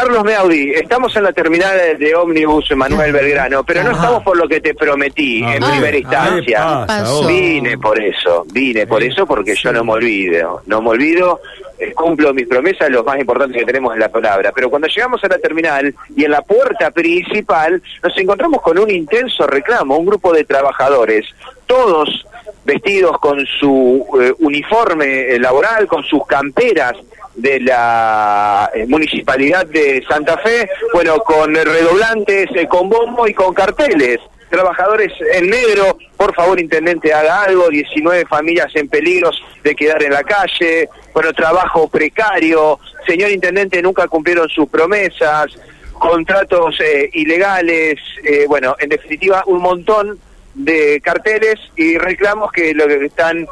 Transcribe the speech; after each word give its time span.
Carlos 0.00 0.24
Meaudi, 0.24 0.72
estamos 0.72 1.14
en 1.14 1.24
la 1.24 1.32
terminal 1.34 1.98
de 1.98 2.14
ómnibus 2.14 2.74
Manuel 2.74 3.12
Belgrano, 3.12 3.64
pero 3.64 3.82
no 3.82 3.90
estamos 3.90 4.22
por 4.22 4.34
lo 4.34 4.48
que 4.48 4.58
te 4.58 4.74
prometí 4.74 5.42
en 5.44 5.62
primera 5.62 5.94
instancia. 5.94 6.86
Vine 7.28 7.76
por 7.76 8.00
eso, 8.00 8.46
vine 8.50 8.86
por 8.86 9.02
eso 9.02 9.26
porque 9.26 9.54
yo 9.54 9.70
no 9.74 9.84
me 9.84 9.92
olvido, 9.92 10.62
no 10.64 10.80
me 10.80 10.88
olvido, 10.88 11.42
eh, 11.78 11.92
cumplo 11.92 12.32
mis 12.32 12.46
promesas, 12.46 12.88
lo 12.88 13.04
más 13.04 13.20
importante 13.20 13.58
que 13.58 13.66
tenemos 13.66 13.92
en 13.92 14.00
la 14.00 14.08
palabra. 14.08 14.52
Pero 14.54 14.70
cuando 14.70 14.88
llegamos 14.88 15.22
a 15.22 15.28
la 15.28 15.36
terminal 15.36 15.94
y 16.16 16.24
en 16.24 16.30
la 16.30 16.40
puerta 16.40 16.90
principal, 16.92 17.82
nos 18.02 18.16
encontramos 18.16 18.62
con 18.62 18.78
un 18.78 18.90
intenso 18.90 19.46
reclamo, 19.46 19.98
un 19.98 20.06
grupo 20.06 20.32
de 20.32 20.44
trabajadores, 20.44 21.26
todos 21.66 22.26
vestidos 22.64 23.18
con 23.18 23.44
su 23.44 24.06
eh, 24.18 24.32
uniforme 24.38 25.38
laboral, 25.38 25.86
con 25.86 26.02
sus 26.04 26.26
camperas 26.26 26.96
de 27.40 27.60
la 27.60 28.70
eh, 28.74 28.86
municipalidad 28.86 29.66
de 29.66 30.04
Santa 30.08 30.38
Fe, 30.38 30.68
bueno, 30.92 31.18
con 31.20 31.54
redoblantes, 31.54 32.48
eh, 32.54 32.66
con 32.68 32.88
bombo 32.88 33.26
y 33.26 33.34
con 33.34 33.54
carteles. 33.54 34.20
Trabajadores 34.48 35.12
en 35.32 35.48
negro, 35.48 35.96
por 36.16 36.34
favor, 36.34 36.60
intendente, 36.60 37.12
haga 37.12 37.44
algo. 37.44 37.68
19 37.68 38.26
familias 38.26 38.74
en 38.74 38.88
peligro 38.88 39.30
de 39.62 39.76
quedar 39.76 40.02
en 40.02 40.12
la 40.12 40.24
calle. 40.24 40.88
Bueno, 41.14 41.32
trabajo 41.32 41.88
precario. 41.88 42.80
Señor 43.06 43.30
intendente, 43.30 43.80
nunca 43.80 44.08
cumplieron 44.08 44.48
sus 44.48 44.68
promesas. 44.68 45.56
Contratos 45.92 46.80
eh, 46.80 47.10
ilegales. 47.12 48.00
bueno, 48.48 48.74
en 48.80 48.88
definitiva, 48.88 49.44
un 49.46 49.62
montón 49.62 50.18
de 50.54 51.00
carteles 51.00 51.60
y 51.76 51.96
reclamos 51.96 52.50
que 52.50 52.74
lo 52.74 52.88
que 52.88 53.04
están 53.04 53.46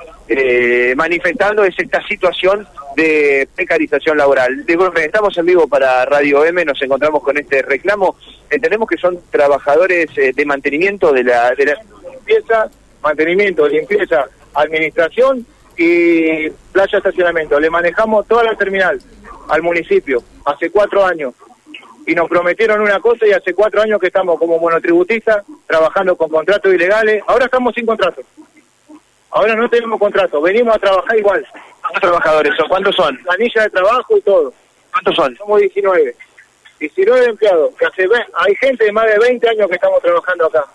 manifestando 0.96 1.64
es 1.64 1.78
esta 1.78 2.02
situación 2.08 2.66
de 2.96 3.48
precarización 3.54 4.16
laboral. 4.16 4.64
estamos 4.96 5.36
en 5.38 5.46
vivo 5.46 5.68
para 5.68 6.04
Radio 6.04 6.44
M, 6.44 6.64
nos 6.64 6.80
encontramos 6.82 7.22
con 7.22 7.36
este 7.36 7.62
reclamo. 7.62 8.16
Entendemos 8.50 8.88
que 8.88 8.96
son 8.96 9.18
trabajadores 9.30 10.10
eh, 10.16 10.32
de 10.34 10.44
mantenimiento 10.44 11.12
de 11.12 11.24
la, 11.24 11.54
limpieza, 11.54 12.70
mantenimiento, 13.02 13.68
limpieza, 13.68 14.26
administración 14.54 15.46
y 15.76 16.50
playa 16.72 16.98
estacionamiento. 16.98 17.60
Le 17.60 17.70
manejamos 17.70 18.26
toda 18.26 18.44
la 18.44 18.54
terminal 18.54 19.00
al 19.48 19.62
municipio 19.62 20.22
hace 20.44 20.70
cuatro 20.70 21.04
años 21.04 21.34
y 22.06 22.14
nos 22.14 22.28
prometieron 22.28 22.80
una 22.80 23.00
cosa 23.00 23.26
y 23.26 23.32
hace 23.32 23.54
cuatro 23.54 23.82
años 23.82 24.00
que 24.00 24.06
estamos 24.06 24.38
como 24.38 24.58
monotributistas 24.58 25.44
trabajando 25.66 26.16
con 26.16 26.30
contratos 26.30 26.72
ilegales. 26.72 27.22
Ahora 27.26 27.44
estamos 27.44 27.74
sin 27.74 27.84
contrato. 27.86 28.22
Ahora 29.30 29.54
no 29.54 29.68
tenemos 29.68 29.98
contrato, 29.98 30.40
venimos 30.40 30.74
a 30.74 30.78
trabajar 30.78 31.18
igual. 31.18 31.46
¿Cuántos 31.88 32.10
trabajadores 32.10 32.56
son? 32.56 32.68
¿Cuántos 32.68 32.94
son? 32.94 33.16
Planilla 33.22 33.62
de 33.62 33.70
trabajo 33.70 34.16
y 34.16 34.20
todo. 34.20 34.52
¿Cuántos 34.90 35.14
son? 35.14 35.36
Somos 35.36 35.60
19. 35.60 36.16
19 36.80 37.26
empleados. 37.26 37.74
Que 37.76 37.86
hace, 37.86 38.08
hay 38.34 38.54
gente 38.56 38.84
de 38.84 38.92
más 38.92 39.06
de 39.06 39.18
20 39.18 39.48
años 39.48 39.68
que 39.68 39.74
estamos 39.74 40.02
trabajando 40.02 40.46
acá. 40.46 40.66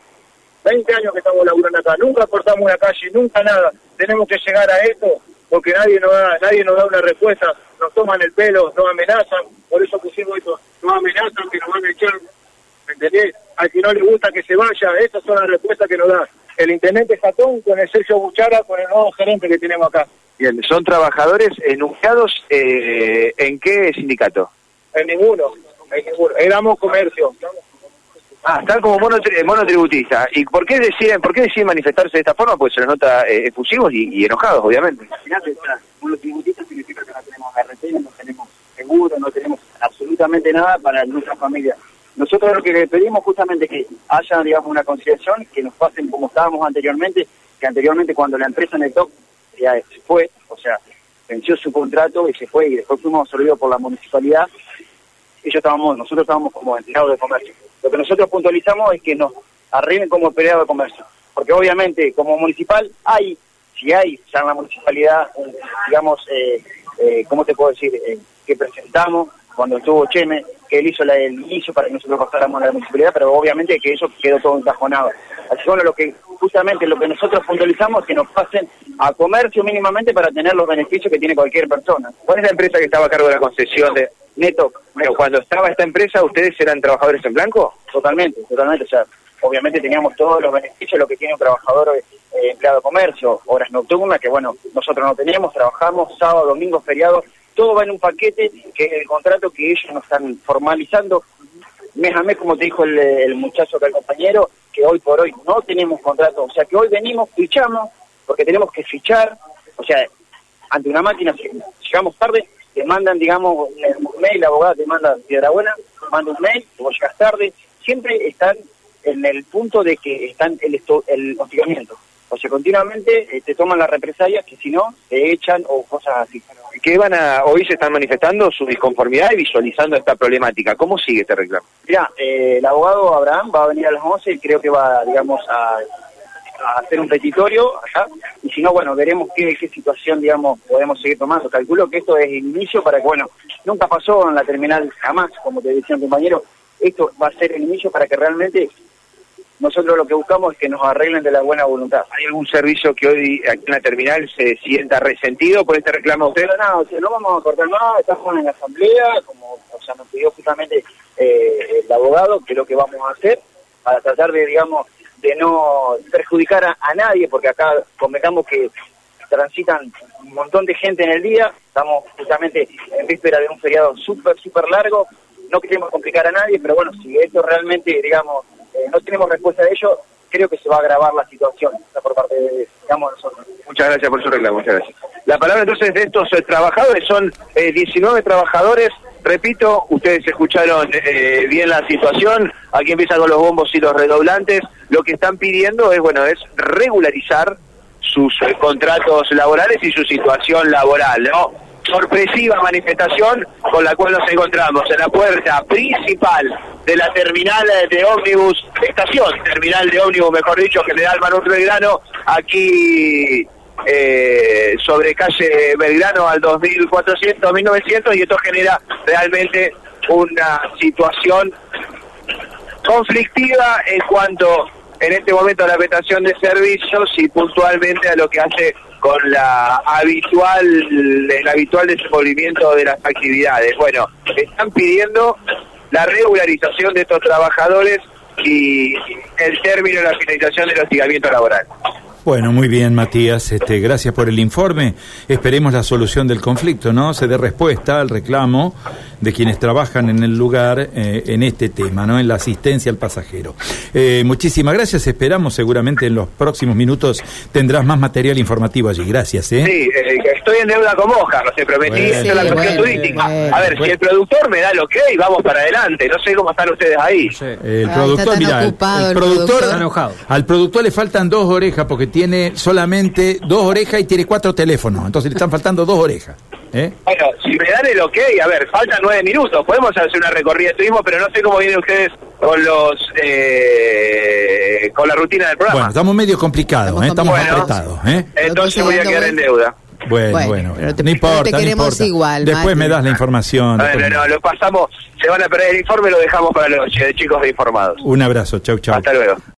20 0.65 0.95
años 0.95 1.13
que 1.13 1.19
estamos 1.19 1.45
laburando 1.45 1.77
acá. 1.77 1.95
Nunca 1.99 2.25
cortamos 2.25 2.61
una 2.61 2.77
calle, 2.77 3.11
nunca 3.13 3.43
nada. 3.43 3.71
Tenemos 3.95 4.27
que 4.27 4.37
llegar 4.37 4.69
a 4.69 4.77
esto 4.85 5.07
porque 5.49 5.71
nadie 5.71 5.99
nos 5.99 6.11
da, 6.11 6.37
nadie 6.41 6.63
nos 6.63 6.75
da 6.75 6.85
una 6.85 7.01
respuesta. 7.01 7.53
Nos 7.79 7.93
toman 7.93 8.19
el 8.21 8.31
pelo, 8.33 8.73
nos 8.75 8.89
amenazan. 8.89 9.43
Por 9.69 9.83
eso 9.83 9.99
pusimos 9.99 10.37
esto. 10.37 10.59
Nos 10.81 10.93
amenazan 10.93 11.49
que 11.51 11.59
nos 11.59 11.69
van 11.69 11.85
a 11.85 11.91
echar. 11.91 12.13
¿Me 12.87 12.93
entendés? 12.93 13.35
Al 13.57 13.69
que 13.69 13.81
no 13.81 13.93
le 13.93 14.01
gusta 14.01 14.31
que 14.31 14.41
se 14.41 14.55
vaya. 14.55 14.93
Esas 14.99 15.23
son 15.23 15.35
las 15.35 15.47
respuestas 15.47 15.87
que 15.87 15.97
nos 15.97 16.07
da 16.07 16.27
el 16.57 16.71
intendente 16.71 17.17
Jatón 17.17 17.61
con 17.61 17.77
el 17.77 17.89
Sergio 17.89 18.17
Buchara, 18.17 18.63
con 18.63 18.79
el 18.79 18.87
nuevo 18.87 19.11
gerente 19.11 19.47
que 19.47 19.59
tenemos 19.59 19.87
acá. 19.87 20.07
Bien, 20.43 20.61
¿son 20.63 20.83
trabajadores 20.83 21.51
enunciados 21.65 22.43
eh, 22.49 23.33
en 23.37 23.57
qué 23.59 23.93
sindicato? 23.93 24.49
En 24.93 25.07
ninguno, 25.07 25.53
en 25.89 26.05
ninguno. 26.05 26.35
Éramos 26.35 26.77
comercio. 26.79 27.33
Ah, 28.43 28.59
están 28.59 28.81
como 28.81 28.99
monotributistas. 28.99 30.27
¿Y 30.33 30.43
por 30.43 30.65
qué 30.65 30.81
deciden, 30.81 31.21
por 31.21 31.33
qué 31.33 31.43
deciden 31.43 31.67
manifestarse 31.67 32.17
de 32.17 32.19
esta 32.19 32.33
forma? 32.33 32.57
Pues 32.57 32.73
se 32.73 32.81
les 32.81 32.89
nota 32.89 33.25
eh, 33.25 33.47
efusivos 33.47 33.93
y, 33.93 34.25
enojados, 34.25 34.65
obviamente. 34.65 35.07
monotributistas 36.01 36.67
significa 36.67 37.05
que 37.05 37.13
no 37.13 37.21
tenemos 37.21 37.53
RT, 37.55 38.03
no 38.03 38.09
tenemos 38.17 38.49
seguro, 38.75 39.15
no 39.19 39.31
tenemos 39.31 39.61
absolutamente 39.79 40.51
nada 40.51 40.77
para 40.77 41.05
nuestra 41.05 41.37
familia. 41.37 41.77
Nosotros 42.17 42.53
lo 42.53 42.61
que 42.61 42.73
le 42.73 42.87
pedimos 42.89 43.23
justamente 43.23 43.65
que 43.65 43.87
haya, 44.09 44.43
digamos, 44.43 44.69
una 44.69 44.83
conciliación, 44.83 45.47
que 45.53 45.63
nos 45.63 45.73
pasen 45.75 46.09
como 46.09 46.27
estábamos 46.27 46.67
anteriormente, 46.67 47.25
que 47.57 47.65
anteriormente 47.65 48.13
cuando 48.13 48.37
la 48.37 48.47
empresa 48.47 48.77
Netoc 48.77 49.09
ya 49.59 49.73
se 49.81 49.99
fue, 50.01 50.29
o 50.47 50.57
sea, 50.57 50.79
venció 51.27 51.55
su 51.57 51.71
contrato 51.71 52.27
y 52.29 52.33
se 52.33 52.47
fue 52.47 52.67
y 52.67 52.75
después 52.77 53.01
fuimos 53.01 53.21
absorbidos 53.21 53.59
por 53.59 53.69
la 53.69 53.77
municipalidad, 53.77 54.47
ellos 55.43 55.55
estábamos, 55.55 55.97
nosotros 55.97 56.23
estábamos 56.23 56.53
como 56.53 56.77
empleados 56.77 57.11
de 57.11 57.17
comercio. 57.17 57.53
Lo 57.81 57.91
que 57.91 57.97
nosotros 57.97 58.29
puntualizamos 58.29 58.93
es 58.95 59.01
que 59.01 59.15
nos 59.15 59.33
arreglen 59.71 60.09
como 60.09 60.27
empleados 60.27 60.63
de 60.63 60.67
comercio, 60.67 61.05
porque 61.33 61.53
obviamente 61.53 62.13
como 62.13 62.37
municipal 62.37 62.89
hay, 63.03 63.37
si 63.77 63.91
hay 63.91 64.19
ya 64.31 64.39
en 64.39 64.47
la 64.47 64.53
municipalidad, 64.53 65.27
digamos, 65.87 66.25
eh, 66.31 66.63
eh, 66.99 67.25
¿cómo 67.27 67.43
te 67.43 67.55
puedo 67.55 67.71
decir? 67.71 67.93
Eh, 67.95 68.19
que 68.45 68.55
presentamos 68.55 69.29
cuando 69.55 69.77
estuvo 69.77 70.05
Cheme, 70.07 70.43
que 70.67 70.79
él 70.79 70.87
hizo 70.87 71.03
el 71.03 71.33
inicio 71.33 71.73
para 71.73 71.87
que 71.87 71.93
nosotros 71.93 72.19
pasáramos 72.25 72.61
a 72.61 72.65
la 72.65 72.71
municipalidad, 72.71 73.11
pero 73.13 73.33
obviamente 73.33 73.79
que 73.79 73.93
eso 73.93 74.09
quedó 74.21 74.39
todo 74.39 74.57
encajonado. 74.57 75.11
Así 75.49 75.63
que 75.63 75.69
bueno, 75.69 75.83
lo 75.83 75.93
que 75.93 76.13
justamente 76.23 76.87
lo 76.87 76.97
que 76.97 77.07
nosotros 77.07 77.45
puntualizamos 77.45 78.01
es 78.01 78.07
que 78.07 78.13
nos 78.13 78.27
pasen 78.29 78.67
a 78.99 79.13
comercio 79.13 79.63
mínimamente 79.63 80.13
para 80.13 80.31
tener 80.31 80.53
los 80.53 80.67
beneficios 80.67 81.11
que 81.11 81.19
tiene 81.19 81.35
cualquier 81.35 81.67
persona. 81.67 82.11
¿Cuál 82.25 82.39
es 82.39 82.45
la 82.45 82.51
empresa 82.51 82.79
que 82.79 82.85
estaba 82.85 83.05
a 83.05 83.09
cargo 83.09 83.27
de 83.27 83.35
la 83.35 83.39
concesión 83.39 83.93
de 83.93 84.09
Neto? 84.35 84.71
Pero 84.95 85.13
cuando 85.13 85.39
estaba 85.39 85.69
esta 85.69 85.83
empresa, 85.83 86.23
¿ustedes 86.23 86.59
eran 86.59 86.81
trabajadores 86.81 87.23
en 87.25 87.33
blanco? 87.33 87.75
Totalmente, 87.91 88.41
totalmente. 88.49 88.85
O 88.85 88.87
sea, 88.87 89.05
obviamente 89.41 89.79
teníamos 89.79 90.15
todos 90.15 90.41
los 90.41 90.51
beneficios, 90.51 90.99
lo 90.99 91.07
que 91.07 91.17
tiene 91.17 91.33
un 91.33 91.39
trabajador 91.39 91.91
eh, 91.95 92.51
empleado 92.51 92.77
de 92.77 92.83
comercio, 92.83 93.39
horas 93.45 93.71
nocturnas, 93.71 94.19
que 94.19 94.29
bueno, 94.29 94.55
nosotros 94.73 95.05
no 95.05 95.15
teníamos, 95.15 95.53
trabajamos 95.53 96.17
sábado, 96.17 96.47
domingo, 96.47 96.81
feriado, 96.81 97.23
todo 97.53 97.75
va 97.75 97.83
en 97.83 97.91
un 97.91 97.99
paquete, 97.99 98.51
que 98.73 98.85
es 98.85 98.93
el 98.93 99.07
contrato 99.07 99.49
que 99.49 99.71
ellos 99.71 99.93
nos 99.93 100.03
están 100.03 100.37
formalizando. 100.37 101.23
Mes 101.95 102.13
a 102.15 102.35
como 102.35 102.57
te 102.57 102.65
dijo 102.65 102.83
el, 102.83 103.35
muchacho 103.35 103.79
que 103.79 103.85
el 103.85 103.91
compañero, 103.91 104.49
que 104.71 104.85
hoy 104.85 104.99
por 104.99 105.21
hoy 105.21 105.33
no 105.45 105.61
tenemos 105.61 106.01
contrato, 106.01 106.45
o 106.45 106.49
sea 106.49 106.65
que 106.65 106.75
hoy 106.75 106.87
venimos, 106.87 107.29
fichamos, 107.35 107.89
porque 108.25 108.43
tenemos 108.43 108.71
que 108.71 108.83
fichar, 108.83 109.37
o 109.75 109.83
sea, 109.83 110.03
ante 110.71 110.89
una 110.89 111.03
máquina, 111.03 111.35
llegamos 111.83 112.15
tarde, 112.15 112.47
te 112.73 112.83
mandan, 112.83 113.19
digamos, 113.19 113.69
un 113.69 114.21
mail, 114.21 114.39
la 114.39 114.47
abogada 114.47 114.73
te 114.73 114.85
manda 114.87 115.15
piedra 115.27 115.51
buena, 115.51 115.75
manda 116.11 116.31
un 116.31 116.37
mail, 116.41 116.65
vos 116.79 116.93
llegas 116.93 117.15
tarde, 117.17 117.53
siempre 117.83 118.27
están 118.27 118.57
en 119.03 119.23
el 119.25 119.43
punto 119.43 119.83
de 119.83 119.97
que 119.97 120.25
están 120.25 120.57
el, 120.61 120.81
el 121.07 121.35
hostigamiento. 121.39 121.95
O 122.33 122.37
sea, 122.37 122.49
continuamente 122.49 123.27
eh, 123.31 123.41
te 123.41 123.53
toman 123.53 123.77
las 123.77 123.89
represalias 123.89 124.43
que 124.43 124.55
si 124.55 124.71
no, 124.71 124.95
te 125.07 125.31
echan 125.31 125.63
o 125.69 125.83
cosas 125.83 126.15
así. 126.17 126.41
¿Qué 126.81 126.97
van 126.97 127.13
a, 127.13 127.43
hoy 127.45 127.63
se 127.63 127.73
están 127.73 127.93
manifestando 127.93 128.49
su 128.49 128.65
disconformidad 128.65 129.31
y 129.33 129.37
visualizando 129.37 129.95
esta 129.95 130.15
problemática? 130.15 130.75
¿Cómo 130.75 130.97
sigue 130.97 131.21
este 131.21 131.35
reclamo? 131.35 131.67
Mira, 131.87 132.09
eh, 132.17 132.55
el 132.57 132.65
abogado 132.65 133.13
Abraham 133.13 133.51
va 133.53 133.65
a 133.65 133.67
venir 133.67 133.85
a 133.85 133.91
las 133.91 134.01
11 134.03 134.31
y 134.31 134.39
creo 134.39 134.59
que 134.59 134.69
va, 134.69 135.05
digamos, 135.05 135.39
a, 135.47 135.77
hacer 136.77 136.99
un 136.99 137.07
petitorio 137.07 137.71
allá. 137.83 138.07
Y 138.41 138.49
si 138.49 138.63
no, 138.63 138.73
bueno, 138.73 138.95
veremos 138.95 139.29
qué, 139.35 139.55
qué 139.55 139.67
situación, 139.67 140.19
digamos, 140.19 140.59
podemos 140.61 140.99
seguir 140.99 141.19
tomando. 141.19 141.51
Calculo 141.51 141.87
que 141.87 141.99
esto 141.99 142.17
es 142.17 142.25
el 142.25 142.37
inicio 142.37 142.81
para 142.81 142.97
que, 142.97 143.05
bueno, 143.05 143.27
nunca 143.63 143.85
pasó 143.87 144.27
en 144.27 144.35
la 144.35 144.43
terminal 144.43 144.89
jamás, 144.97 145.29
como 145.43 145.61
te 145.61 145.69
decía 145.69 145.99
compañero. 145.99 146.43
Esto 146.79 147.11
va 147.21 147.27
a 147.27 147.33
ser 147.33 147.51
el 147.51 147.61
inicio 147.61 147.91
para 147.91 148.07
que 148.07 148.15
realmente 148.15 148.69
nosotros 149.59 149.95
lo 149.95 150.05
que 150.05 150.13
buscamos 150.13 150.53
es 150.53 150.59
que 150.59 150.69
nos 150.69 150.83
arreglen 150.83 151.23
de 151.23 151.31
la 151.31 151.41
buena 151.41 151.65
voluntad. 151.65 152.05
¿Hay 152.11 152.25
algún 152.25 152.45
servicio 152.47 152.93
que 152.93 153.07
hoy 153.07 153.43
aquí 153.47 153.63
en 153.65 153.73
la 153.73 153.79
terminal 153.79 154.29
se 154.35 154.57
sienta 154.57 154.99
resentido 154.99 155.63
por 155.65 155.77
este 155.77 155.91
reclamo 155.91 156.29
usted? 156.29 156.47
No, 156.47 156.79
o 156.79 156.85
sea, 156.85 156.99
no 156.99 157.09
vamos 157.11 157.39
a 157.39 157.43
cortar 157.43 157.67
nada, 157.69 157.99
estamos 157.99 158.37
en 158.37 158.45
la 158.45 158.51
asamblea, 158.51 159.21
como 159.25 159.53
o 159.71 159.81
sea, 159.81 159.95
nos 159.95 160.07
pidió 160.07 160.31
justamente 160.31 160.83
eh, 161.17 161.81
el 161.83 161.91
abogado, 161.91 162.39
que 162.39 162.53
es 162.53 162.57
lo 162.57 162.65
que 162.65 162.75
vamos 162.75 162.95
a 163.07 163.11
hacer, 163.11 163.39
para 163.83 164.01
tratar 164.01 164.31
de, 164.31 164.45
digamos, 164.45 164.87
de 165.17 165.35
no 165.35 165.95
perjudicar 166.11 166.65
a, 166.65 166.93
nadie, 166.95 167.27
porque 167.27 167.49
acá 167.49 167.73
convengamos 167.97 168.45
que 168.45 168.69
transitan 169.29 169.91
un 170.19 170.33
montón 170.33 170.65
de 170.65 170.75
gente 170.75 171.03
en 171.03 171.11
el 171.11 171.23
día, 171.23 171.51
estamos 171.67 172.03
justamente 172.17 172.67
en 172.97 173.07
víspera 173.07 173.39
de 173.39 173.47
un 173.47 173.59
feriado 173.59 173.95
súper, 173.97 174.37
súper 174.37 174.69
largo, 174.69 175.07
no 175.49 175.61
queremos 175.61 175.89
complicar 175.89 176.27
a 176.27 176.31
nadie, 176.31 176.59
pero 176.59 176.75
bueno, 176.75 176.91
si 177.01 177.17
esto 177.17 177.41
realmente, 177.41 177.99
digamos, 178.01 178.45
no 178.91 178.99
tenemos 179.01 179.29
respuesta 179.29 179.63
de 179.63 179.69
ello, 179.71 179.97
creo 180.29 180.49
que 180.49 180.57
se 180.57 180.69
va 180.69 180.77
a 180.77 180.79
agravar 180.79 181.13
la 181.13 181.27
situación 181.27 181.71
por 182.01 182.13
parte 182.15 182.35
de 182.35 182.67
nosotros. 182.89 183.45
Muchas 183.67 183.87
gracias 183.87 184.09
por 184.09 184.23
su 184.23 184.29
reclamo, 184.29 184.59
muchas 184.59 184.75
gracias. 184.75 184.97
La 185.25 185.37
palabra 185.37 185.63
entonces 185.63 185.93
de 185.93 186.03
estos 186.03 186.31
eh, 186.33 186.41
trabajadores 186.41 187.05
son 187.05 187.33
19 187.55 188.19
eh, 188.19 188.23
trabajadores. 188.23 188.89
Repito, 189.23 189.85
ustedes 189.89 190.27
escucharon 190.27 190.89
bien 191.49 191.69
la 191.69 191.85
situación. 191.87 192.51
Aquí 192.73 192.91
empiezan 192.91 193.19
con 193.19 193.29
los 193.29 193.39
bombos 193.39 193.73
y 193.73 193.79
los 193.79 193.93
redoblantes. 193.93 194.59
Lo 194.89 195.01
que 195.01 195.13
están 195.13 195.37
pidiendo 195.37 195.93
es, 195.93 195.99
bueno, 195.99 196.25
es 196.25 196.39
regularizar 196.57 197.57
sus 198.01 198.33
contratos 198.59 199.31
laborales 199.31 199.77
y 199.81 199.91
su 199.91 200.03
situación 200.03 200.69
laboral, 200.69 201.23
¿no? 201.23 201.53
Sorpresiva 201.93 202.61
manifestación 202.61 203.45
con 203.61 203.83
la 203.83 203.95
cual 203.95 204.13
nos 204.13 204.31
encontramos 204.31 204.83
en 204.89 204.97
la 204.97 205.09
puerta 205.09 205.63
principal 205.65 206.59
de 206.85 206.95
la 206.97 207.13
terminal 207.13 207.67
de 207.89 208.03
ómnibus, 208.03 208.65
estación 208.81 209.31
terminal 209.43 209.89
de 209.89 209.99
ómnibus, 209.99 210.31
mejor 210.31 210.59
dicho, 210.59 210.83
General 210.83 211.19
Manuel 211.19 211.47
Belgrano, 211.47 212.01
aquí 212.25 213.47
eh, 213.85 214.75
sobre 214.83 215.13
calle 215.13 215.75
Belgrano 215.77 216.27
al 216.27 216.41
2400, 216.41 217.53
1900, 217.53 218.15
y 218.15 218.21
esto 218.23 218.37
genera 218.39 218.81
realmente 219.05 219.73
una 220.09 220.61
situación 220.79 221.53
conflictiva 222.85 223.81
en 223.85 224.01
cuanto 224.01 224.67
en 224.99 225.13
este 225.13 225.33
momento 225.33 225.63
a 225.63 225.67
la 225.67 225.77
prestación 225.77 226.23
de 226.23 226.35
servicios 226.41 227.09
y 227.17 227.27
puntualmente 227.29 228.09
a 228.09 228.15
lo 228.15 228.29
que 228.29 228.39
hace 228.39 228.75
con 229.03 229.19
la 229.31 229.81
habitual 229.85 230.65
el 230.65 231.47
habitual 231.49 231.87
desenvolvimiento 231.87 232.73
de 232.73 232.85
las 232.85 232.97
actividades. 233.03 233.75
Bueno, 233.75 234.07
están 234.33 234.71
pidiendo 234.71 235.37
la 235.91 236.05
regularización 236.05 236.93
de 236.93 237.01
estos 237.01 237.19
trabajadores 237.19 237.99
y 238.37 238.95
el 239.39 239.61
término 239.61 239.99
de 239.99 240.09
la 240.09 240.17
finalización 240.17 240.69
del 240.69 240.79
hostigamiento 240.79 241.29
laboral. 241.29 241.67
Bueno, 242.25 242.53
muy 242.53 242.69
bien, 242.69 242.95
Matías. 242.95 243.51
Este, 243.51 243.81
gracias 243.81 244.13
por 244.13 244.29
el 244.29 244.39
informe. 244.39 244.93
Esperemos 245.27 245.73
la 245.73 245.83
solución 245.83 246.25
del 246.25 246.39
conflicto, 246.39 246.93
¿no? 246.93 247.13
Se 247.13 247.27
dé 247.27 247.37
respuesta 247.37 247.99
al 247.99 248.07
reclamo 248.07 248.73
de 249.19 249.33
quienes 249.33 249.59
trabajan 249.59 250.09
en 250.09 250.21
el 250.23 250.37
lugar 250.37 250.89
eh, 250.95 251.23
en 251.27 251.43
este 251.43 251.69
tema, 251.69 252.05
¿no? 252.05 252.19
En 252.19 252.27
la 252.27 252.35
asistencia 252.35 252.91
al 252.91 252.97
pasajero. 252.97 253.55
Eh, 253.93 254.23
muchísimas 254.25 254.73
gracias. 254.73 255.05
Esperamos 255.07 255.53
seguramente 255.53 256.05
en 256.05 256.15
los 256.15 256.27
próximos 256.29 256.75
minutos 256.75 257.21
tendrás 257.51 257.85
más 257.85 257.99
material 257.99 258.37
informativo 258.37 258.89
allí. 258.89 259.03
Gracias, 259.05 259.51
¿eh? 259.51 259.63
Sí, 259.65 259.89
eh, 259.93 260.17
estoy 260.35 260.57
en 260.61 260.67
deuda 260.67 260.95
con 260.95 261.09
vos, 261.09 261.25
Carlos. 261.29 261.53
Te 261.55 261.65
prometí 261.65 262.07
bueno, 262.07 262.33
la 262.35 262.53
cuestión 262.53 262.77
turística. 262.77 263.25
a 263.25 263.59
ver, 263.59 263.77
si 263.77 263.91
el 263.91 263.99
productor 263.99 264.49
me 264.49 264.59
da 264.61 264.73
lo 264.73 264.87
que 264.87 264.99
hay, 265.09 265.17
vamos 265.17 265.41
para 265.41 265.59
adelante. 265.59 266.07
No 266.07 266.19
sé 266.23 266.35
cómo 266.35 266.51
están 266.51 266.71
ustedes 266.71 266.97
ahí. 266.97 267.29
El 267.63 267.89
productor, 267.89 268.37
mira, 268.37 268.63
el, 268.63 268.73
productor, 268.73 269.63
enojado. 269.75 270.13
al 270.27 270.45
productor 270.45 270.83
le 270.83 270.91
faltan 270.91 271.29
dos 271.29 271.45
orejas 271.45 271.85
porque 271.85 272.07
tiene 272.13 272.51
solamente 272.55 273.39
dos 273.47 273.63
orejas 273.63 273.99
y 273.99 274.03
tiene 274.03 274.25
cuatro 274.25 274.53
teléfonos. 274.53 275.03
Entonces 275.07 275.31
le 275.31 275.35
están 275.35 275.49
faltando 275.49 275.83
dos 275.83 275.97
orejas. 275.97 276.35
¿eh? 276.71 276.93
Bueno, 277.03 277.25
si 277.43 277.49
me 277.49 277.69
dan 277.71 277.87
el 277.87 277.99
ok, 278.01 278.17
a 278.41 278.47
ver, 278.47 278.67
faltan 278.67 278.99
nueve 279.01 279.23
minutos. 279.23 279.65
Podemos 279.65 279.89
hacer 279.89 280.15
una 280.15 280.29
recorrida 280.29 280.69
de 280.69 280.75
turismo, 280.75 281.01
pero 281.03 281.19
no 281.19 281.25
sé 281.33 281.41
cómo 281.41 281.57
vienen 281.57 281.79
ustedes 281.79 282.11
con 282.39 282.63
los 282.63 282.93
eh, 283.21 284.91
con 284.93 285.07
la 285.07 285.15
rutina 285.15 285.47
del 285.47 285.57
programa. 285.57 285.79
Bueno, 285.79 285.89
estamos 285.89 286.13
medio 286.13 286.37
complicados, 286.37 287.03
estamos, 287.03 287.39
¿eh? 287.39 287.49
apretados. 287.49 287.99
¿eh? 288.05 288.25
Entonces 288.35 288.83
voy 288.83 288.99
a 288.99 289.01
quedar 289.01 289.23
en 289.23 289.35
deuda. 289.35 289.75
Bueno, 290.07 290.47
bueno, 290.47 290.75
no 290.75 291.09
importa, 291.09 291.51
no 291.51 291.61
importa. 291.61 292.05
Igual, 292.05 292.45
Después 292.45 292.75
me 292.75 292.87
das 292.87 293.03
la 293.03 293.09
información. 293.09 293.77
Bueno, 293.77 294.09
no, 294.09 294.27
lo 294.27 294.39
pasamos, 294.39 294.91
se 295.19 295.27
van 295.29 295.41
a 295.41 295.47
perder 295.47 295.71
el 295.71 295.79
informe, 295.79 296.11
lo 296.11 296.19
dejamos 296.19 296.51
para 296.53 296.69
los 296.69 296.91
chicos 297.15 297.47
informados. 297.47 297.97
Un 298.03 298.21
abrazo, 298.21 298.59
chau, 298.59 298.77
chau. 298.77 298.95
Hasta 298.95 299.13
luego. 299.13 299.37